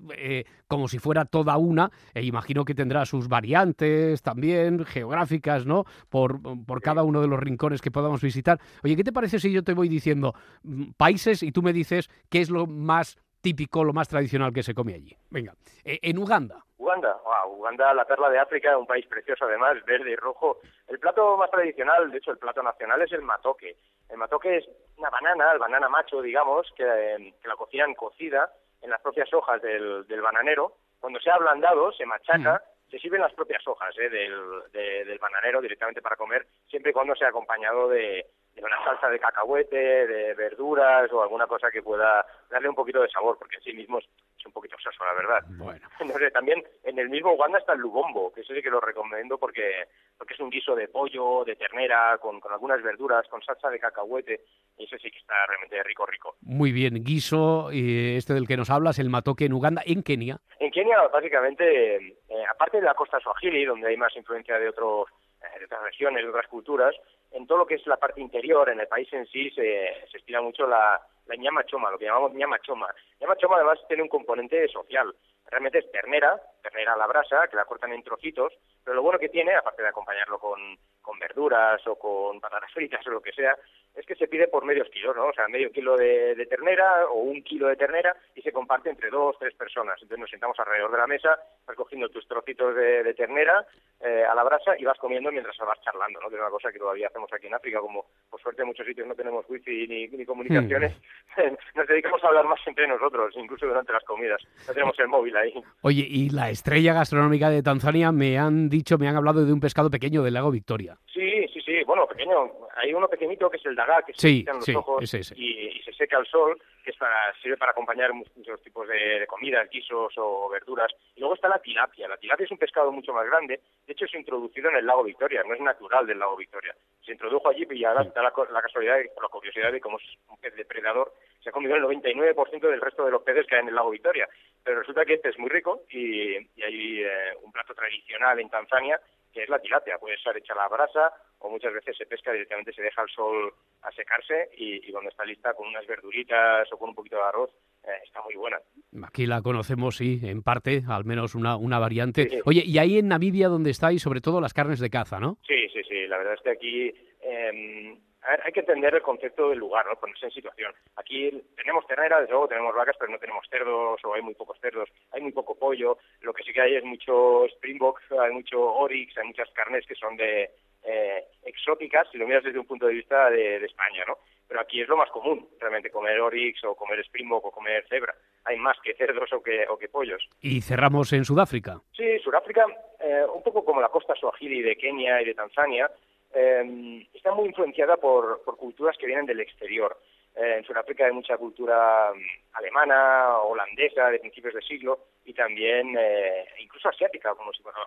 como 0.66 0.88
si 0.88 0.98
fuera 0.98 1.24
toda 1.24 1.56
una, 1.56 1.90
e 2.14 2.24
imagino 2.24 2.64
que 2.64 2.74
tendrá 2.74 3.04
sus 3.06 3.28
variantes 3.28 4.22
también 4.22 4.84
geográficas, 4.84 5.66
¿no? 5.66 5.84
Por, 6.08 6.40
por 6.66 6.80
cada 6.80 7.02
uno 7.02 7.20
de 7.20 7.28
los 7.28 7.38
rincones 7.38 7.80
que 7.80 7.90
podamos 7.90 8.20
visitar. 8.20 8.58
Oye, 8.82 8.96
¿qué 8.96 9.04
te 9.04 9.12
parece 9.12 9.38
si 9.38 9.52
yo 9.52 9.62
te 9.62 9.74
voy 9.74 9.88
diciendo 9.88 10.34
mm, 10.62 10.92
países 10.96 11.42
y 11.42 11.52
tú 11.52 11.62
me 11.62 11.72
dices 11.72 12.10
qué 12.28 12.40
es 12.40 12.50
lo 12.50 12.66
más 12.66 13.18
típico, 13.40 13.84
lo 13.84 13.92
más 13.92 14.08
tradicional 14.08 14.52
que 14.52 14.62
se 14.62 14.74
come 14.74 14.94
allí? 14.94 15.16
Venga, 15.30 15.54
en 15.84 16.18
Uganda. 16.18 16.64
Uganda, 16.78 17.20
wow, 17.24 17.58
Uganda, 17.58 17.92
la 17.92 18.04
perla 18.04 18.30
de 18.30 18.38
África, 18.38 18.76
un 18.76 18.86
país 18.86 19.06
precioso 19.06 19.44
además, 19.44 19.76
verde 19.84 20.10
y 20.10 20.16
rojo. 20.16 20.58
El 20.88 20.98
plato 20.98 21.36
más 21.36 21.50
tradicional, 21.50 22.10
de 22.10 22.18
hecho 22.18 22.30
el 22.30 22.38
plato 22.38 22.62
nacional 22.62 23.02
es 23.02 23.12
el 23.12 23.22
matoque. 23.22 23.76
El 24.08 24.16
matoque 24.16 24.56
es 24.56 24.68
una 24.96 25.10
banana, 25.10 25.52
el 25.52 25.58
banana 25.58 25.88
macho, 25.88 26.22
digamos, 26.22 26.66
que, 26.76 26.84
eh, 26.84 27.34
que 27.40 27.48
la 27.48 27.56
cocinan 27.56 27.94
cocida 27.94 28.50
en 28.82 28.90
las 28.90 29.00
propias 29.02 29.32
hojas 29.34 29.60
del, 29.62 30.06
del 30.06 30.22
bananero. 30.22 30.72
Cuando 30.98 31.20
se 31.20 31.30
ha 31.30 31.34
ablandado, 31.34 31.92
se 31.92 32.06
machaca, 32.06 32.62
se 32.90 32.98
sirven 32.98 33.20
las 33.20 33.34
propias 33.34 33.66
hojas 33.68 33.94
eh, 33.98 34.08
del, 34.08 34.70
de, 34.72 35.04
del 35.04 35.18
bananero 35.18 35.60
directamente 35.60 36.02
para 36.02 36.16
comer, 36.16 36.46
siempre 36.68 36.90
y 36.90 36.94
cuando 36.94 37.14
sea 37.14 37.28
acompañado 37.28 37.88
de, 37.88 38.26
una 38.64 38.82
salsa 38.84 39.08
de 39.08 39.18
cacahuete, 39.18 39.76
de 39.76 40.34
verduras 40.34 41.10
o 41.12 41.22
alguna 41.22 41.46
cosa 41.46 41.70
que 41.70 41.82
pueda 41.82 42.24
darle 42.48 42.68
un 42.68 42.74
poquito 42.74 43.00
de 43.00 43.08
sabor, 43.08 43.36
porque 43.38 43.56
en 43.56 43.62
sí 43.62 43.72
mismo 43.72 43.98
es, 43.98 44.06
un 44.44 44.52
poquito 44.52 44.76
soso, 44.82 45.04
la 45.04 45.12
verdad. 45.12 45.44
Bueno. 45.50 45.86
también 46.32 46.64
en 46.84 46.98
el 46.98 47.10
mismo 47.10 47.34
Uganda 47.34 47.58
está 47.58 47.74
el 47.74 47.80
lubombo, 47.80 48.32
que 48.32 48.40
eso 48.40 48.54
sí 48.54 48.62
que 48.62 48.70
lo 48.70 48.80
recomiendo 48.80 49.36
porque 49.38 49.86
porque 50.16 50.34
es 50.34 50.40
un 50.40 50.50
guiso 50.50 50.74
de 50.74 50.88
pollo, 50.88 51.44
de 51.44 51.56
ternera, 51.56 52.18
con, 52.18 52.40
con 52.40 52.52
algunas 52.52 52.82
verduras, 52.82 53.26
con 53.28 53.42
salsa 53.42 53.70
de 53.70 53.78
cacahuete, 53.78 54.40
y 54.76 54.84
eso 54.84 54.96
sí 54.98 55.10
que 55.10 55.18
está 55.18 55.34
realmente 55.46 55.82
rico, 55.82 56.04
rico. 56.06 56.36
Muy 56.42 56.72
bien, 56.72 57.02
guiso, 57.02 57.70
y 57.72 58.16
este 58.16 58.34
del 58.34 58.46
que 58.46 58.56
nos 58.56 58.70
hablas, 58.70 58.98
el 58.98 59.08
matoque 59.08 59.44
en 59.46 59.52
Uganda, 59.52 59.82
en 59.84 60.02
Kenia. 60.02 60.38
En 60.58 60.70
Kenia, 60.70 61.06
básicamente, 61.08 61.96
eh, 61.96 62.44
aparte 62.50 62.78
de 62.78 62.84
la 62.84 62.94
costa 62.94 63.18
swahili, 63.20 63.64
donde 63.64 63.88
hay 63.88 63.96
más 63.96 64.14
influencia 64.16 64.58
de 64.58 64.68
otros 64.68 65.08
eh, 65.42 65.58
de 65.58 65.64
otras 65.64 65.82
regiones, 65.82 66.22
de 66.22 66.28
otras 66.28 66.46
culturas, 66.48 66.94
en 67.32 67.46
todo 67.46 67.58
lo 67.58 67.66
que 67.66 67.76
es 67.76 67.86
la 67.86 67.96
parte 67.96 68.20
interior, 68.20 68.68
en 68.70 68.80
el 68.80 68.88
país 68.88 69.12
en 69.12 69.26
sí, 69.26 69.50
se, 69.50 70.06
se 70.10 70.18
estila 70.18 70.40
mucho 70.40 70.66
la, 70.66 71.00
la 71.26 71.36
ñama 71.36 71.64
choma, 71.64 71.90
lo 71.90 71.98
que 71.98 72.06
llamamos 72.06 72.34
ñama 72.34 72.58
choma. 72.60 72.88
Ñama 73.20 73.36
choma 73.36 73.56
además 73.56 73.78
tiene 73.86 74.02
un 74.02 74.08
componente 74.08 74.66
social. 74.68 75.14
Realmente 75.46 75.78
es 75.78 75.90
ternera, 75.92 76.40
ternera 76.60 76.94
a 76.94 76.96
la 76.96 77.06
brasa, 77.06 77.48
que 77.48 77.56
la 77.56 77.64
cortan 77.64 77.92
en 77.92 78.02
trocitos, 78.02 78.52
pero 78.84 78.96
lo 78.96 79.02
bueno 79.02 79.18
que 79.18 79.28
tiene, 79.28 79.54
aparte 79.54 79.82
de 79.82 79.88
acompañarlo 79.88 80.38
con, 80.38 80.60
con 81.02 81.18
verduras 81.18 81.80
o 81.86 81.96
con 81.96 82.40
patatas 82.40 82.72
fritas 82.72 83.06
o 83.06 83.10
lo 83.10 83.20
que 83.20 83.32
sea, 83.32 83.56
es 83.94 84.06
que 84.06 84.14
se 84.14 84.28
pide 84.28 84.48
por 84.48 84.64
medios 84.64 84.88
kilos, 84.90 85.16
¿no? 85.16 85.26
O 85.26 85.32
sea, 85.32 85.48
medio 85.48 85.72
kilo 85.72 85.96
de, 85.96 86.34
de, 86.34 86.46
ternera 86.46 87.06
o 87.08 87.14
un 87.14 87.42
kilo 87.42 87.66
de 87.66 87.76
ternera 87.76 88.16
y 88.34 88.42
se 88.42 88.52
comparte 88.52 88.88
entre 88.88 89.10
dos, 89.10 89.36
tres 89.38 89.54
personas. 89.54 89.96
Entonces 89.96 90.18
nos 90.18 90.30
sentamos 90.30 90.58
alrededor 90.60 90.92
de 90.92 90.98
la 90.98 91.06
mesa, 91.06 91.38
vas 91.66 91.76
cogiendo 91.76 92.08
tus 92.08 92.26
trocitos 92.28 92.74
de, 92.76 93.02
de 93.02 93.14
ternera 93.14 93.66
eh, 94.00 94.24
a 94.24 94.34
la 94.34 94.44
brasa 94.44 94.78
y 94.78 94.84
vas 94.84 94.98
comiendo 94.98 95.32
mientras 95.32 95.56
vas 95.58 95.80
charlando, 95.82 96.20
¿no? 96.20 96.28
Que 96.28 96.36
es 96.36 96.40
una 96.40 96.50
cosa 96.50 96.70
que 96.70 96.78
todavía 96.78 97.08
hacemos 97.08 97.32
aquí 97.32 97.48
en 97.48 97.54
África, 97.54 97.80
como 97.80 98.06
por 98.30 98.40
suerte 98.40 98.62
en 98.62 98.68
muchos 98.68 98.86
sitios 98.86 99.06
no 99.06 99.14
tenemos 99.14 99.44
wifi 99.48 99.88
ni, 99.88 100.06
ni 100.06 100.24
comunicaciones, 100.24 100.96
mm. 101.36 101.40
nos 101.74 101.86
dedicamos 101.86 102.22
a 102.22 102.28
hablar 102.28 102.44
más 102.44 102.60
entre 102.66 102.86
nosotros, 102.86 103.34
incluso 103.36 103.66
durante 103.66 103.92
las 103.92 104.04
comidas. 104.04 104.40
No 104.68 104.72
tenemos 104.72 104.98
el 104.98 105.08
móvil 105.08 105.36
ahí. 105.36 105.52
Oye, 105.82 106.06
y 106.08 106.30
la 106.30 106.49
estrella 106.50 106.92
gastronómica 106.92 107.50
de 107.50 107.62
Tanzania 107.62 108.12
me 108.12 108.38
han 108.38 108.68
dicho, 108.68 108.98
me 108.98 109.08
han 109.08 109.16
hablado 109.16 109.44
de 109.44 109.52
un 109.52 109.60
pescado 109.60 109.90
pequeño 109.90 110.22
del 110.22 110.34
lago 110.34 110.50
Victoria. 110.50 110.96
Sí, 111.12 111.46
sí, 111.52 111.60
sí, 111.60 111.82
bueno, 111.86 112.06
pequeño. 112.06 112.50
Hay 112.76 112.92
uno 112.94 113.08
pequeñito 113.08 113.50
que 113.50 113.56
es 113.56 113.66
el 113.66 113.74
dagá, 113.74 114.02
que 114.02 114.12
se 114.14 114.20
sí, 114.20 114.44
los 114.46 114.64
sí, 114.64 114.74
ojos 114.74 115.02
ese, 115.02 115.20
ese. 115.20 115.34
Y, 115.36 115.68
y, 115.68 115.82
se 115.82 115.92
seca 115.92 116.16
al 116.16 116.26
sol, 116.26 116.58
que 116.82 116.90
es 116.90 116.96
para, 116.96 117.32
sirve 117.42 117.56
para 117.56 117.72
acompañar 117.72 118.12
muchos 118.12 118.62
tipos 118.62 118.88
de, 118.88 119.20
de 119.20 119.26
comidas, 119.26 119.68
guisos 119.70 120.12
o 120.16 120.48
verduras. 120.48 120.90
Y 121.14 121.20
luego 121.20 121.34
está 121.34 121.48
la 121.48 121.58
tilapia. 121.58 122.08
La 122.08 122.16
tilapia 122.16 122.44
es 122.44 122.50
un 122.50 122.58
pescado 122.58 122.90
mucho 122.90 123.12
más 123.12 123.26
grande. 123.26 123.60
De 123.86 123.92
hecho, 123.92 124.04
es 124.04 124.14
introducido 124.14 124.70
en 124.70 124.76
el 124.76 124.86
lago 124.86 125.04
Victoria, 125.04 125.42
no 125.46 125.54
es 125.54 125.60
natural 125.60 126.06
del 126.06 126.18
lago 126.18 126.36
Victoria. 126.36 126.74
Se 127.04 127.12
introdujo 127.12 127.48
allí 127.48 127.66
y 127.70 127.84
ahora 127.84 128.04
da 128.04 128.22
la, 128.22 128.32
la 128.52 128.62
casualidad, 128.62 128.96
la 128.98 129.28
curiosidad 129.28 129.72
de 129.72 129.80
cómo 129.80 129.98
es 129.98 130.04
un 130.28 130.38
pez 130.38 130.54
depredador, 130.56 131.12
se 131.42 131.48
ha 131.48 131.52
comido 131.52 131.76
el 131.76 131.82
99% 131.82 132.60
del 132.60 132.80
resto 132.80 133.04
de 133.04 133.10
los 133.10 133.22
peces 133.22 133.46
que 133.46 133.56
hay 133.56 133.62
en 133.62 133.68
el 133.68 133.74
lago 133.74 133.90
Victoria. 133.90 134.28
Pero 134.62 134.80
resulta 134.80 135.04
que 135.04 135.14
este 135.14 135.30
es 135.30 135.38
muy 135.38 135.48
rico 135.48 135.82
y, 135.90 136.36
y 136.36 136.62
hay 136.62 137.02
eh, 137.02 137.34
un 137.42 137.52
plato 137.52 137.74
tradicional 137.74 138.38
en 138.40 138.50
Tanzania 138.50 139.00
que 139.32 139.44
es 139.44 139.48
la 139.48 139.58
tilapia. 139.58 139.98
Puede 139.98 140.18
ser 140.18 140.36
hecha 140.36 140.52
a 140.52 140.56
la 140.56 140.68
brasa 140.68 141.12
o 141.38 141.48
muchas 141.48 141.72
veces 141.72 141.96
se 141.96 142.06
pesca 142.06 142.32
directamente, 142.32 142.72
se 142.72 142.82
deja 142.82 143.02
al 143.02 143.08
sol 143.08 143.52
a 143.82 143.92
secarse 143.92 144.50
y, 144.56 144.88
y 144.88 144.92
cuando 144.92 145.10
está 145.10 145.24
lista 145.24 145.54
con 145.54 145.68
unas 145.68 145.86
verduritas 145.86 146.70
o 146.72 146.76
con 146.76 146.90
un 146.90 146.94
poquito 146.94 147.16
de 147.16 147.22
arroz, 147.22 147.50
eh, 147.84 147.90
está 148.04 148.20
muy 148.22 148.34
buena. 148.34 148.58
Aquí 149.06 149.26
la 149.26 149.40
conocemos, 149.40 149.96
sí, 149.96 150.20
en 150.22 150.42
parte, 150.42 150.82
al 150.88 151.04
menos 151.04 151.34
una, 151.34 151.56
una 151.56 151.78
variante. 151.78 152.28
Sí. 152.28 152.40
Oye, 152.44 152.62
y 152.64 152.78
ahí 152.78 152.98
en 152.98 153.08
Namibia 153.08 153.48
donde 153.48 153.70
estáis, 153.70 154.02
sobre 154.02 154.20
todo 154.20 154.40
las 154.40 154.52
carnes 154.52 154.80
de 154.80 154.90
caza, 154.90 155.18
¿no? 155.20 155.38
Sí, 155.46 155.68
sí, 155.72 155.82
sí. 155.88 156.06
La 156.06 156.18
verdad 156.18 156.34
es 156.34 156.42
que 156.42 156.50
aquí 156.50 156.94
eh, 157.22 157.96
a 158.22 158.30
ver, 158.30 158.40
hay 158.44 158.52
que 158.52 158.60
entender 158.60 158.94
el 158.94 159.02
concepto 159.02 159.48
del 159.48 159.58
lugar, 159.58 159.86
¿no? 159.86 159.96
Ponerse 159.96 160.26
en 160.26 160.32
situación. 160.32 160.72
Aquí 160.96 161.30
tenemos 161.56 161.86
ternera, 161.86 162.20
desde 162.20 162.32
luego 162.32 162.48
tenemos 162.48 162.74
vacas, 162.74 162.96
pero 162.98 163.10
no 163.10 163.18
tenemos 163.18 163.46
cerdos 163.48 164.00
o 164.04 164.14
hay 164.14 164.22
muy 164.22 164.34
pocos 164.34 164.58
cerdos, 164.60 164.90
hay 165.12 165.22
muy 165.22 165.32
poco 165.32 165.54
pollo. 165.54 165.98
Lo 166.20 166.32
que 166.34 166.42
sí 166.42 166.52
que 166.52 166.60
hay 166.60 166.76
es 166.76 166.84
mucho 166.84 167.46
springbok, 167.56 168.00
hay 168.20 168.32
mucho 168.32 168.60
oryx, 168.60 169.16
hay 169.16 169.26
muchas 169.26 169.50
carnes 169.52 169.86
que 169.86 169.94
son 169.94 170.16
de 170.16 170.50
eh, 170.82 171.24
exóticas, 171.44 172.08
si 172.10 172.18
lo 172.18 172.26
miras 172.26 172.44
desde 172.44 172.58
un 172.58 172.66
punto 172.66 172.86
de 172.86 172.94
vista 172.94 173.30
de, 173.30 173.58
de, 173.58 173.66
España, 173.66 174.04
¿no? 174.06 174.18
Pero 174.48 174.60
aquí 174.60 174.80
es 174.80 174.88
lo 174.88 174.96
más 174.96 175.10
común, 175.10 175.48
realmente, 175.60 175.90
comer 175.90 176.20
oryx 176.20 176.64
o 176.64 176.74
comer 176.74 177.04
springbok 177.04 177.46
o 177.46 177.50
comer 177.50 177.86
cebra. 177.88 178.14
Hay 178.44 178.56
más 178.56 178.76
que 178.82 178.94
cerdos 178.94 179.32
o 179.32 179.42
que, 179.42 179.66
o 179.68 179.78
que 179.78 179.88
pollos. 179.88 180.28
Y 180.40 180.60
cerramos 180.60 181.12
en 181.12 181.24
Sudáfrica. 181.24 181.80
Sí, 181.92 182.18
Sudáfrica, 182.18 182.66
eh, 182.98 183.24
un 183.32 183.42
poco 183.42 183.64
como 183.64 183.80
la 183.80 183.88
costa 183.88 184.14
swahili 184.14 184.62
de 184.62 184.76
Kenia 184.76 185.22
y 185.22 185.26
de 185.26 185.34
Tanzania, 185.34 185.90
eh, 186.32 187.06
está 187.12 187.34
muy 187.34 187.48
influenciada 187.48 187.96
por, 187.96 188.42
culturas 188.56 188.96
que 188.98 189.06
vienen 189.06 189.26
del 189.26 189.40
exterior. 189.40 189.96
Eh, 190.36 190.56
en 190.58 190.64
Sudáfrica 190.64 191.06
hay 191.06 191.12
mucha 191.12 191.36
cultura 191.36 192.12
alemana, 192.52 193.38
holandesa 193.38 194.10
de 194.10 194.20
principios 194.20 194.54
de 194.54 194.62
siglo 194.62 195.06
y 195.24 195.34
también 195.34 195.96
eh, 195.98 196.46
incluso 196.60 196.88
asiática, 196.88 197.34
como 197.34 197.52
si 197.52 197.62
bueno, 197.62 197.78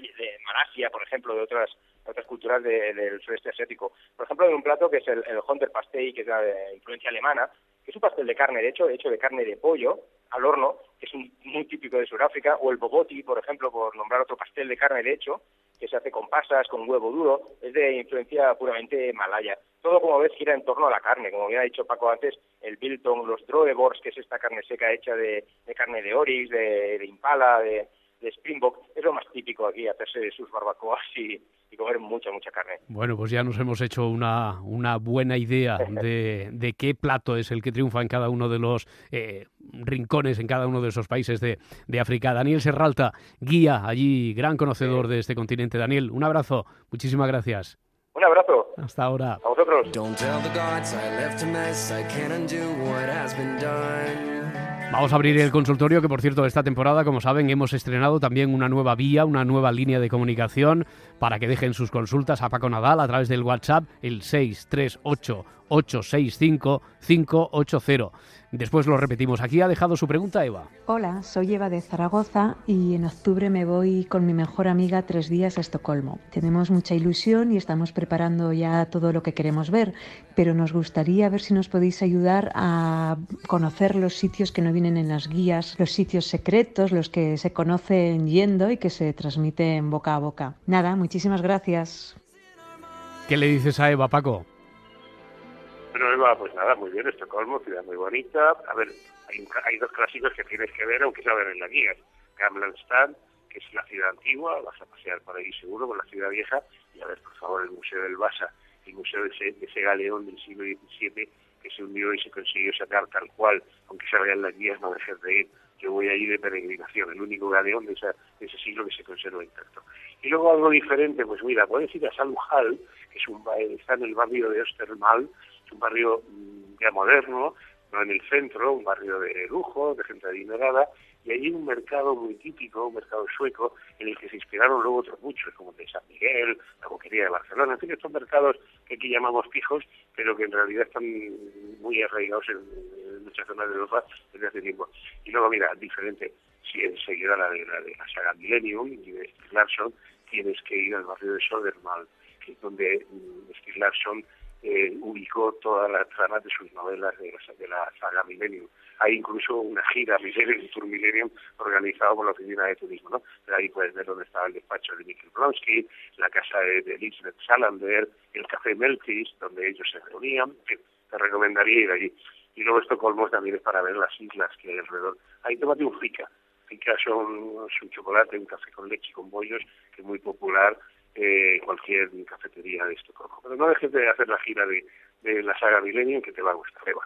de 0.00 0.38
Malasia, 0.44 0.90
por 0.90 1.02
ejemplo, 1.02 1.34
de 1.34 1.42
otras 1.42 1.70
culturas 2.26 2.62
de, 2.62 2.94
del 2.94 3.20
sureste 3.20 3.50
asiático. 3.50 3.92
Por 4.16 4.24
ejemplo, 4.24 4.46
hay 4.46 4.54
un 4.54 4.62
plato 4.62 4.88
que 4.88 4.98
es 4.98 5.08
el, 5.08 5.24
el 5.26 5.40
Hunter 5.46 5.70
Pastel, 5.70 6.14
que 6.14 6.20
es 6.22 6.26
de 6.26 6.74
influencia 6.74 7.10
alemana, 7.10 7.50
es 7.88 7.96
un 7.96 8.02
pastel 8.02 8.26
de 8.26 8.34
carne, 8.34 8.60
de 8.60 8.68
hecho, 8.68 8.88
hecho 8.88 9.08
de 9.08 9.18
carne 9.18 9.44
de 9.44 9.56
pollo 9.56 9.98
al 10.30 10.44
horno, 10.44 10.76
que 11.00 11.06
es 11.06 11.14
muy 11.14 11.64
típico 11.64 11.96
de 11.96 12.06
Sudáfrica, 12.06 12.56
o 12.56 12.70
el 12.70 12.76
boboti, 12.76 13.22
por 13.22 13.38
ejemplo, 13.38 13.72
por 13.72 13.96
nombrar 13.96 14.20
otro 14.20 14.36
pastel 14.36 14.68
de 14.68 14.76
carne 14.76 15.02
de 15.02 15.14
hecho, 15.14 15.40
que 15.78 15.88
se 15.88 15.96
hace 15.96 16.10
con 16.10 16.28
pasas, 16.28 16.66
con 16.68 16.88
huevo 16.88 17.10
duro, 17.10 17.42
es 17.62 17.72
de 17.72 17.96
influencia 17.96 18.54
puramente 18.54 19.12
malaya. 19.12 19.58
Todo, 19.80 20.00
como 20.00 20.18
ves, 20.18 20.32
gira 20.36 20.54
en 20.54 20.64
torno 20.64 20.88
a 20.88 20.90
la 20.90 21.00
carne. 21.00 21.30
Como 21.30 21.46
bien 21.46 21.60
ha 21.60 21.64
dicho 21.64 21.84
Paco 21.84 22.10
antes, 22.10 22.34
el 22.60 22.76
biltong, 22.76 23.26
los 23.26 23.46
droebors, 23.46 24.00
que 24.00 24.08
es 24.08 24.18
esta 24.18 24.38
carne 24.38 24.62
seca 24.66 24.92
hecha 24.92 25.14
de, 25.14 25.44
carne 25.76 26.02
de 26.02 26.14
oryx, 26.14 26.50
de, 26.50 26.98
de 26.98 27.06
impala, 27.06 27.60
de, 27.60 27.88
de 28.20 28.32
Springbok, 28.32 28.78
es 28.94 29.04
lo 29.04 29.12
más 29.12 29.24
típico 29.32 29.66
aquí, 29.66 29.86
hacerse 29.86 30.30
sus 30.36 30.50
barbacoas 30.50 31.00
y, 31.16 31.40
comer 31.76 32.00
mucha, 32.00 32.32
mucha 32.32 32.50
carne. 32.50 32.80
Bueno, 32.88 33.16
pues 33.16 33.30
ya 33.30 33.44
nos 33.44 33.56
hemos 33.60 33.80
hecho 33.80 34.08
una, 34.08 34.60
una 34.62 34.96
buena 34.96 35.36
idea 35.36 35.78
de, 35.88 36.48
de, 36.52 36.72
qué 36.72 36.94
plato 36.94 37.36
es 37.36 37.52
el 37.52 37.62
que 37.62 37.70
triunfa 37.70 38.02
en 38.02 38.08
cada 38.08 38.28
uno 38.28 38.48
de 38.48 38.58
los 38.58 38.88
eh, 39.12 39.46
rincones, 39.60 40.40
en 40.40 40.48
cada 40.48 40.66
uno 40.66 40.80
de 40.80 40.88
esos 40.88 41.06
países 41.06 41.38
de, 41.40 41.58
de, 41.86 42.00
África. 42.00 42.34
Daniel 42.34 42.60
Serralta, 42.60 43.12
guía 43.38 43.82
allí, 43.84 44.34
gran 44.34 44.56
conocedor 44.56 45.06
de 45.06 45.20
este 45.20 45.36
continente. 45.36 45.78
Daniel, 45.78 46.10
un 46.10 46.24
abrazo, 46.24 46.66
muchísimas 46.90 47.28
gracias. 47.28 47.78
Un 48.14 48.24
abrazo. 48.24 48.74
Hasta 48.76 49.04
ahora. 49.04 49.38
A 49.44 49.48
vosotros. 49.48 49.86
Vamos 54.90 55.12
a 55.12 55.16
abrir 55.16 55.38
el 55.38 55.50
consultorio 55.50 56.00
que, 56.00 56.08
por 56.08 56.22
cierto, 56.22 56.46
esta 56.46 56.62
temporada, 56.62 57.04
como 57.04 57.20
saben, 57.20 57.50
hemos 57.50 57.74
estrenado 57.74 58.20
también 58.20 58.54
una 58.54 58.70
nueva 58.70 58.94
vía, 58.94 59.26
una 59.26 59.44
nueva 59.44 59.70
línea 59.70 60.00
de 60.00 60.08
comunicación 60.08 60.86
para 61.18 61.38
que 61.38 61.46
dejen 61.46 61.74
sus 61.74 61.90
consultas 61.90 62.40
a 62.40 62.48
Paco 62.48 62.70
Nadal 62.70 62.98
a 63.00 63.06
través 63.06 63.28
del 63.28 63.42
WhatsApp, 63.42 63.84
el 64.00 64.22
638 64.22 65.44
865 65.68 66.82
580. 67.06 68.10
Después 68.50 68.86
lo 68.86 68.96
repetimos. 68.96 69.42
Aquí 69.42 69.60
ha 69.60 69.68
dejado 69.68 69.96
su 69.96 70.08
pregunta 70.08 70.44
Eva. 70.44 70.68
Hola, 70.86 71.22
soy 71.22 71.54
Eva 71.54 71.68
de 71.68 71.82
Zaragoza 71.82 72.56
y 72.66 72.94
en 72.94 73.04
octubre 73.04 73.50
me 73.50 73.66
voy 73.66 74.06
con 74.06 74.24
mi 74.24 74.32
mejor 74.32 74.68
amiga 74.68 75.02
tres 75.02 75.28
días 75.28 75.58
a 75.58 75.60
Estocolmo. 75.60 76.18
Tenemos 76.30 76.70
mucha 76.70 76.94
ilusión 76.94 77.52
y 77.52 77.58
estamos 77.58 77.92
preparando 77.92 78.54
ya 78.54 78.86
todo 78.86 79.12
lo 79.12 79.22
que 79.22 79.34
queremos 79.34 79.70
ver, 79.70 79.92
pero 80.34 80.54
nos 80.54 80.72
gustaría 80.72 81.28
ver 81.28 81.42
si 81.42 81.52
nos 81.52 81.68
podéis 81.68 82.00
ayudar 82.00 82.50
a 82.54 83.18
conocer 83.46 83.94
los 83.94 84.14
sitios 84.14 84.50
que 84.50 84.62
no 84.62 84.72
vienen 84.72 84.96
en 84.96 85.08
las 85.08 85.28
guías, 85.28 85.78
los 85.78 85.92
sitios 85.92 86.26
secretos, 86.26 86.90
los 86.90 87.10
que 87.10 87.36
se 87.36 87.52
conocen 87.52 88.28
yendo 88.28 88.70
y 88.70 88.78
que 88.78 88.88
se 88.88 89.12
transmiten 89.12 89.90
boca 89.90 90.14
a 90.14 90.18
boca. 90.18 90.54
Nada, 90.66 90.96
muchísimas 90.96 91.42
gracias. 91.42 92.16
¿Qué 93.28 93.36
le 93.36 93.48
dices 93.48 93.78
a 93.78 93.90
Eva, 93.90 94.08
Paco? 94.08 94.46
Bueno, 95.98 96.38
pues 96.38 96.54
nada, 96.54 96.76
muy 96.76 96.90
bien, 96.90 97.08
Estocolmo, 97.08 97.58
ciudad 97.58 97.82
muy 97.84 97.96
bonita. 97.96 98.50
A 98.68 98.74
ver, 98.74 98.88
hay, 99.28 99.78
dos 99.78 99.90
clásicos 99.90 100.32
que 100.34 100.44
tienes 100.44 100.70
que 100.70 100.86
ver, 100.86 101.02
aunque 101.02 101.24
saben 101.24 101.48
en 101.48 101.58
la 101.58 101.66
guía. 101.66 101.92
Gamla 102.38 102.68
Stan, 102.82 103.16
que 103.50 103.58
es 103.58 103.74
la 103.74 103.82
ciudad 103.86 104.10
antigua, 104.10 104.60
vas 104.60 104.80
a 104.80 104.86
pasear 104.86 105.20
por 105.22 105.36
ahí 105.36 105.52
seguro, 105.54 105.88
con 105.88 105.98
la 105.98 106.04
ciudad 106.04 106.30
vieja, 106.30 106.62
y 106.94 107.00
a 107.00 107.06
ver, 107.06 107.20
por 107.20 107.34
favor, 107.34 107.64
el 107.64 107.70
Museo 107.70 108.00
del 108.04 108.16
Basa, 108.16 108.48
el 108.86 108.94
museo 108.94 109.24
de 109.24 109.30
ese, 109.60 109.80
galeón 109.80 110.26
del 110.26 110.38
siglo 110.38 110.62
XVII 110.62 111.28
que 111.60 111.70
se 111.70 111.82
hundió 111.82 112.14
y 112.14 112.20
se 112.20 112.30
consiguió 112.30 112.72
sacar 112.74 113.08
tal 113.08 113.28
cual, 113.34 113.60
aunque 113.88 114.06
se 114.08 114.18
vean 114.20 114.42
las 114.42 114.56
guías, 114.56 114.80
no 114.80 114.94
dejes 114.94 115.20
de 115.22 115.40
ir. 115.40 115.48
Yo 115.80 115.92
voy 115.92 116.08
allí 116.08 116.26
de 116.26 116.38
peregrinación, 116.38 117.10
el 117.10 117.22
único 117.22 117.48
galeón 117.48 117.86
de, 117.86 117.94
ese 117.94 118.58
siglo 118.58 118.86
que 118.86 118.94
se 118.94 119.02
conserva 119.02 119.42
intacto. 119.42 119.82
Y 120.22 120.28
luego 120.28 120.52
algo 120.52 120.70
diferente, 120.70 121.26
pues 121.26 121.42
mira, 121.42 121.66
puedes 121.66 121.92
ir 121.92 122.06
a 122.06 122.12
Salujal, 122.12 122.78
que 123.10 123.18
es 123.18 123.28
un, 123.28 123.42
está 123.78 123.94
en 123.94 124.04
el 124.04 124.14
barrio 124.14 124.50
de 124.50 124.62
Ostermal, 124.62 125.28
un 125.72 125.78
barrio 125.78 126.22
mm, 126.28 126.76
ya 126.80 126.90
moderno, 126.90 127.54
no 127.92 128.02
en 128.02 128.10
el 128.10 128.20
centro, 128.28 128.72
un 128.72 128.84
barrio 128.84 129.18
de 129.20 129.46
lujo, 129.48 129.94
de 129.94 130.04
gente 130.04 130.26
adinerada, 130.26 130.88
y 131.24 131.32
allí 131.32 131.50
un 131.50 131.66
mercado 131.66 132.14
muy 132.14 132.34
típico, 132.34 132.86
un 132.86 132.94
mercado 132.94 133.26
sueco, 133.36 133.74
en 133.98 134.08
el 134.08 134.18
que 134.18 134.28
se 134.28 134.36
inspiraron 134.36 134.82
luego 134.82 134.98
otros 134.98 135.20
muchos, 135.20 135.52
como 135.54 135.72
de 135.72 135.86
San 135.88 136.02
Miguel, 136.08 136.58
la 136.80 136.88
Boquería 136.88 137.24
de 137.24 137.30
Barcelona, 137.30 137.74
en 137.74 137.78
fin, 137.78 137.90
estos 137.90 138.10
mercados 138.10 138.56
que 138.86 138.94
aquí 138.94 139.10
llamamos 139.10 139.46
fijos, 139.50 139.84
pero 140.14 140.36
que 140.36 140.44
en 140.44 140.52
realidad 140.52 140.86
están 140.86 141.04
muy 141.80 142.02
arraigados 142.02 142.48
en, 142.48 143.24
muchas 143.24 143.46
zonas 143.46 143.68
de 143.68 143.74
Europa 143.74 144.04
desde 144.32 144.46
hace 144.46 144.62
tiempo. 144.62 144.88
Y 145.24 145.30
luego, 145.30 145.50
mira, 145.50 145.74
diferente, 145.74 146.32
si 146.62 146.80
enseguida 146.80 147.36
la 147.36 147.50
de 147.50 147.66
la, 147.66 147.80
de 147.80 147.94
la 147.94 148.08
saga 148.08 148.32
Millennium 148.34 148.88
y 148.88 149.10
de 149.10 149.28
Steve 149.28 149.48
Larson, 149.52 149.92
tienes 150.30 150.60
que 150.62 150.76
ir 150.76 150.94
al 150.94 151.04
barrio 151.04 151.34
de 151.34 151.40
Sodermal, 151.40 152.06
que 152.44 152.52
es 152.52 152.60
donde 152.60 153.04
mm, 153.10 153.52
Steve 153.60 153.78
Larson 153.78 154.24
eh, 154.62 154.96
ubicó 155.00 155.52
todas 155.60 155.90
las 155.90 156.08
tramas 156.10 156.42
de 156.42 156.50
sus 156.50 156.72
novelas 156.72 157.16
de 157.18 157.32
la, 157.32 157.54
de 157.54 157.68
la 157.68 157.92
saga 158.00 158.24
Millennium. 158.24 158.66
Hay 159.00 159.14
incluso 159.14 159.56
una 159.56 159.84
gira 159.88 160.18
Millennium, 160.18 160.68
Tour 160.72 160.86
Millennium, 160.86 161.30
organizado 161.58 162.16
por 162.16 162.26
la 162.26 162.32
Oficina 162.32 162.64
de 162.64 162.76
Turismo, 162.76 163.10
¿no? 163.10 163.22
Pero 163.44 163.56
ahí 163.56 163.68
puedes 163.68 163.94
ver 163.94 164.06
dónde 164.06 164.24
estaba 164.24 164.46
el 164.46 164.54
despacho 164.54 164.96
de 164.96 165.04
Mikkel 165.04 165.30
Blonsky, 165.30 165.86
la 166.16 166.28
casa 166.30 166.58
de, 166.60 166.82
de 166.82 166.94
Elizabeth 166.94 167.36
Salander, 167.46 168.08
el 168.32 168.46
café 168.46 168.74
Meltis, 168.74 169.28
donde 169.38 169.68
ellos 169.68 169.88
se 169.90 170.00
reunían, 170.00 170.52
que 170.66 170.78
te 171.10 171.18
recomendaría 171.18 171.84
ir 171.84 171.90
allí. 171.90 172.12
Y 172.56 172.62
luego 172.62 172.80
Estocolmo 172.80 173.30
también 173.30 173.54
es 173.54 173.62
para 173.62 173.82
ver 173.82 173.96
las 173.96 174.20
islas 174.20 174.50
que 174.60 174.72
hay 174.72 174.78
alrededor. 174.78 175.16
Ahí 175.44 175.56
tómate 175.56 175.84
un 175.84 175.98
fica. 176.00 176.28
Fica 176.66 176.96
son, 177.02 177.26
un 177.26 177.90
chocolate, 177.90 178.36
un 178.36 178.44
café 178.46 178.70
con 178.72 178.88
leche 178.88 179.10
y 179.10 179.12
con 179.12 179.30
bollos, 179.30 179.62
que 179.94 180.02
es 180.02 180.06
muy 180.06 180.18
popular 180.18 180.76
eh, 181.14 181.60
cualquier 181.64 182.10
cafetería 182.24 182.84
de 182.84 182.94
esto. 182.94 183.12
Pero 183.42 183.56
no 183.56 183.68
dejes 183.68 183.92
de 183.92 184.08
hacer 184.08 184.28
la 184.28 184.38
gira 184.38 184.64
de, 184.66 184.84
de 185.22 185.42
la 185.42 185.58
saga 185.58 185.80
Millennium 185.80 186.20
que 186.22 186.32
te 186.32 186.42
va 186.42 186.52
a 186.52 186.54
gustar, 186.54 186.82
Eva. 186.88 187.02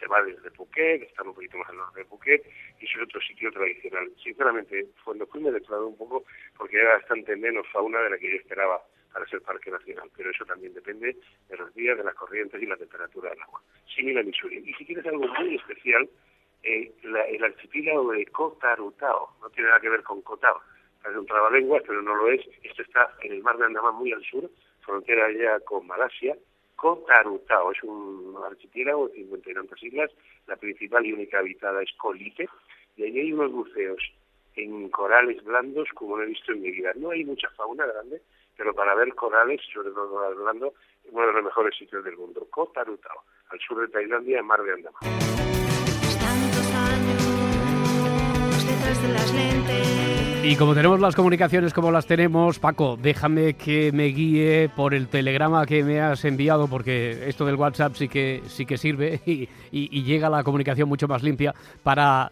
se 0.06 0.12
va 0.12 0.50
Phuket, 0.56 1.02
está 1.02 1.22
un 1.22 1.34
poquito 1.34 1.58
más 1.58 1.68
al 1.68 1.76
norte 1.76 2.00
de 2.00 2.06
Phuket, 2.06 2.44
y 2.80 2.84
es 2.84 2.90
otro 3.02 3.20
sitio 3.20 3.50
tradicional. 3.50 4.10
Sinceramente, 4.22 4.86
cuando 5.04 5.26
fui 5.26 5.40
me 5.40 5.50
defraudó 5.50 5.88
un 5.88 5.96
poco 5.96 6.24
porque 6.56 6.78
era 6.78 6.94
bastante 6.94 7.36
menos 7.36 7.66
fauna 7.72 8.00
de 8.00 8.10
la 8.10 8.18
que 8.18 8.30
yo 8.30 8.36
esperaba 8.36 8.82
para 9.12 9.26
ser 9.26 9.40
parque 9.42 9.70
nacional, 9.70 10.10
pero 10.16 10.30
eso 10.30 10.44
también 10.44 10.74
depende 10.74 11.16
de 11.48 11.56
los 11.56 11.74
días, 11.74 11.96
de 11.96 12.04
las 12.04 12.14
corrientes 12.14 12.62
y 12.62 12.66
la 12.66 12.76
temperatura 12.76 13.30
del 13.30 13.42
agua. 13.42 13.62
Similan 13.94 14.28
y 14.28 14.30
Shurin. 14.30 14.68
Y 14.68 14.74
si 14.74 14.84
quieres 14.84 15.06
algo 15.06 15.26
muy 15.26 15.56
especial, 15.56 16.08
eh, 16.62 16.92
el 17.02 17.44
archipiélago 17.44 18.12
de 18.12 18.26
Kotarutao, 18.26 19.36
no 19.40 19.50
tiene 19.50 19.68
nada 19.68 19.80
que 19.80 19.88
ver 19.88 20.02
con 20.02 20.22
Kotao, 20.22 20.60
es 21.08 21.16
un 21.16 21.26
trabalenguas, 21.26 21.82
pero 21.86 22.02
no 22.02 22.14
lo 22.14 22.30
es, 22.30 22.40
esto 22.62 22.82
está 22.82 23.14
en 23.22 23.32
el 23.32 23.42
mar 23.42 23.56
de 23.56 23.64
Andamán 23.64 23.94
muy 23.94 24.12
al 24.12 24.24
sur, 24.24 24.50
frontera 24.80 25.30
ya 25.32 25.60
con 25.60 25.86
Malasia, 25.86 26.36
Kotarutao 26.76 27.72
es 27.72 27.82
un 27.82 28.36
archipiélago 28.44 29.08
de 29.08 29.14
50 29.14 29.50
y 29.50 29.54
tantas 29.54 29.82
islas, 29.82 30.10
la 30.46 30.56
principal 30.56 31.04
y 31.04 31.12
única 31.12 31.38
habitada 31.38 31.82
es 31.82 31.90
Colite, 31.98 32.48
y 32.96 33.04
allí 33.04 33.20
hay 33.20 33.32
unos 33.32 33.50
buceos 33.52 34.00
en 34.54 34.88
corales 34.90 35.42
blandos 35.44 35.88
como 35.94 36.16
no 36.16 36.22
he 36.22 36.26
visto 36.26 36.52
en 36.52 36.62
mi 36.62 36.70
vida. 36.70 36.92
No 36.96 37.10
hay 37.10 37.24
mucha 37.24 37.48
fauna 37.50 37.86
grande, 37.86 38.22
pero 38.56 38.74
para 38.74 38.94
ver 38.94 39.14
corales, 39.14 39.60
sobre 39.72 39.90
todo 39.90 40.10
corales 40.10 40.38
blandos, 40.38 40.72
es 41.04 41.12
uno 41.12 41.26
de 41.26 41.32
los 41.32 41.44
mejores 41.44 41.76
sitios 41.76 42.04
del 42.04 42.16
mundo. 42.16 42.46
Kotarutao, 42.50 43.22
al 43.50 43.60
sur 43.60 43.80
de 43.80 43.88
Tailandia, 43.88 44.38
en 44.38 44.46
mar 44.46 44.62
de 44.62 44.72
Andamán. 44.72 45.02
Y 50.48 50.54
como 50.54 50.76
tenemos 50.76 51.00
las 51.00 51.16
comunicaciones 51.16 51.74
como 51.74 51.90
las 51.90 52.06
tenemos, 52.06 52.60
Paco, 52.60 52.96
déjame 53.02 53.54
que 53.54 53.90
me 53.90 54.04
guíe 54.04 54.68
por 54.68 54.94
el 54.94 55.08
telegrama 55.08 55.66
que 55.66 55.82
me 55.82 56.00
has 56.00 56.24
enviado, 56.24 56.68
porque 56.68 57.28
esto 57.28 57.44
del 57.46 57.56
WhatsApp 57.56 57.96
sí 57.96 58.08
que, 58.08 58.42
sí 58.46 58.64
que 58.64 58.78
sirve 58.78 59.20
y 59.72 60.02
llega 60.04 60.30
la 60.30 60.44
comunicación 60.44 60.88
mucho 60.88 61.08
más 61.08 61.24
limpia 61.24 61.52
para 61.82 62.30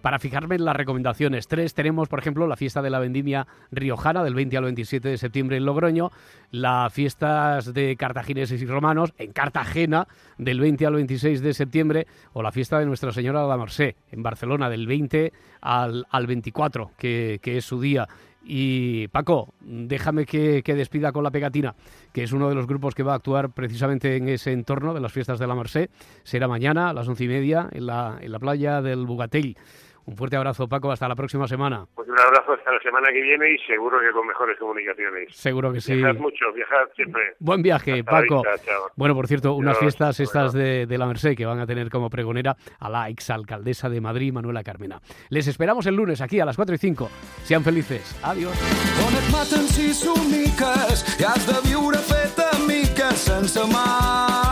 para 0.00 0.18
fijarme 0.18 0.56
en 0.56 0.64
las 0.64 0.76
recomendaciones. 0.76 1.48
Tres, 1.48 1.74
tenemos, 1.74 2.08
por 2.08 2.18
ejemplo, 2.18 2.46
la 2.46 2.56
fiesta 2.56 2.82
de 2.82 2.90
la 2.90 2.98
vendimia 2.98 3.46
riojana 3.70 4.24
del 4.24 4.34
20 4.34 4.56
al 4.56 4.64
27 4.64 5.08
de 5.08 5.18
septiembre 5.18 5.56
en 5.56 5.64
Logroño, 5.64 6.10
las 6.50 6.92
fiestas 6.92 7.72
de 7.72 7.96
cartagineses 7.96 8.60
y 8.62 8.66
romanos 8.66 9.12
en 9.18 9.32
Cartagena 9.32 10.08
del 10.38 10.60
20 10.60 10.86
al 10.86 10.94
26 10.94 11.40
de 11.42 11.54
septiembre, 11.54 12.06
o 12.32 12.42
la 12.42 12.52
fiesta 12.52 12.78
de 12.78 12.86
Nuestra 12.86 13.12
Señora 13.12 13.42
de 13.42 13.48
la 13.48 13.56
Merced 13.56 13.94
en 14.10 14.22
Barcelona 14.22 14.70
del 14.70 14.86
20 14.86 15.32
al, 15.60 16.06
al 16.10 16.26
24, 16.26 16.92
que, 16.98 17.38
que 17.42 17.58
es 17.58 17.64
su 17.64 17.80
día. 17.80 18.08
Y 18.42 19.08
Paco, 19.08 19.52
déjame 19.60 20.24
que, 20.24 20.62
despida 20.62 21.12
con 21.12 21.22
la 21.22 21.30
pegatina, 21.30 21.74
que 22.12 22.22
es 22.22 22.32
uno 22.32 22.48
de 22.48 22.54
los 22.54 22.66
grupos 22.66 22.94
que 22.94 23.02
va 23.02 23.12
a 23.12 23.16
actuar 23.16 23.50
precisamente 23.50 24.16
en 24.16 24.28
ese 24.28 24.52
entorno 24.52 24.94
de 24.94 25.00
las 25.00 25.12
fiestas 25.12 25.38
de 25.38 25.46
la 25.46 25.54
Merced. 25.54 25.90
Será 26.24 26.48
mañana 26.48 26.90
a 26.90 26.92
las 26.94 27.06
once 27.06 27.24
y 27.24 27.28
media 27.28 27.68
en 27.72 27.86
la, 27.86 28.18
en 28.20 28.32
la 28.32 28.38
playa 28.38 28.80
del 28.80 29.04
Bugatell. 29.06 29.56
Un 30.06 30.16
fuerte 30.16 30.36
abrazo, 30.36 30.68
Paco. 30.68 30.90
Hasta 30.90 31.08
la 31.08 31.14
próxima 31.14 31.46
semana. 31.46 31.86
Pues 31.94 32.08
un 32.08 32.18
abrazo 32.18 32.52
hasta 32.52 32.72
la 32.72 32.80
semana 32.80 33.08
que 33.12 33.20
viene 33.20 33.52
y 33.52 33.58
seguro 33.66 34.00
que 34.00 34.10
con 34.12 34.26
mejores 34.26 34.58
comunicaciones. 34.58 35.34
Seguro 35.34 35.72
que 35.72 35.80
sí. 35.80 35.94
Viajad 35.94 36.16
mucho, 36.16 36.52
viajad 36.54 36.88
siempre. 36.94 37.34
Buen 37.38 37.62
viaje, 37.62 38.02
Paco. 38.04 38.42
Bueno, 38.96 39.14
por 39.14 39.26
cierto, 39.26 39.54
unas 39.54 39.78
fiestas 39.78 40.18
estas 40.20 40.52
de, 40.52 40.86
la 40.88 41.06
Merced 41.06 41.36
que 41.36 41.46
van 41.46 41.60
a 41.60 41.66
tener 41.66 41.90
como 41.90 42.10
pregonera 42.10 42.56
a 42.78 42.90
la 42.90 43.08
exalcaldesa 43.08 43.88
de 43.88 44.00
Madrid, 44.00 44.32
Manuela 44.32 44.62
Carmena. 44.62 45.00
Les 45.28 45.46
esperamos 45.46 45.86
el 45.86 45.94
lunes 45.94 46.20
aquí 46.20 46.40
a 46.40 46.44
las 46.44 46.56
4 46.56 46.74
y 46.74 46.78
5. 46.78 47.08
Sean 47.44 47.62
felices. 47.62 48.18
Adiós. 48.22 48.54
no 53.54 54.49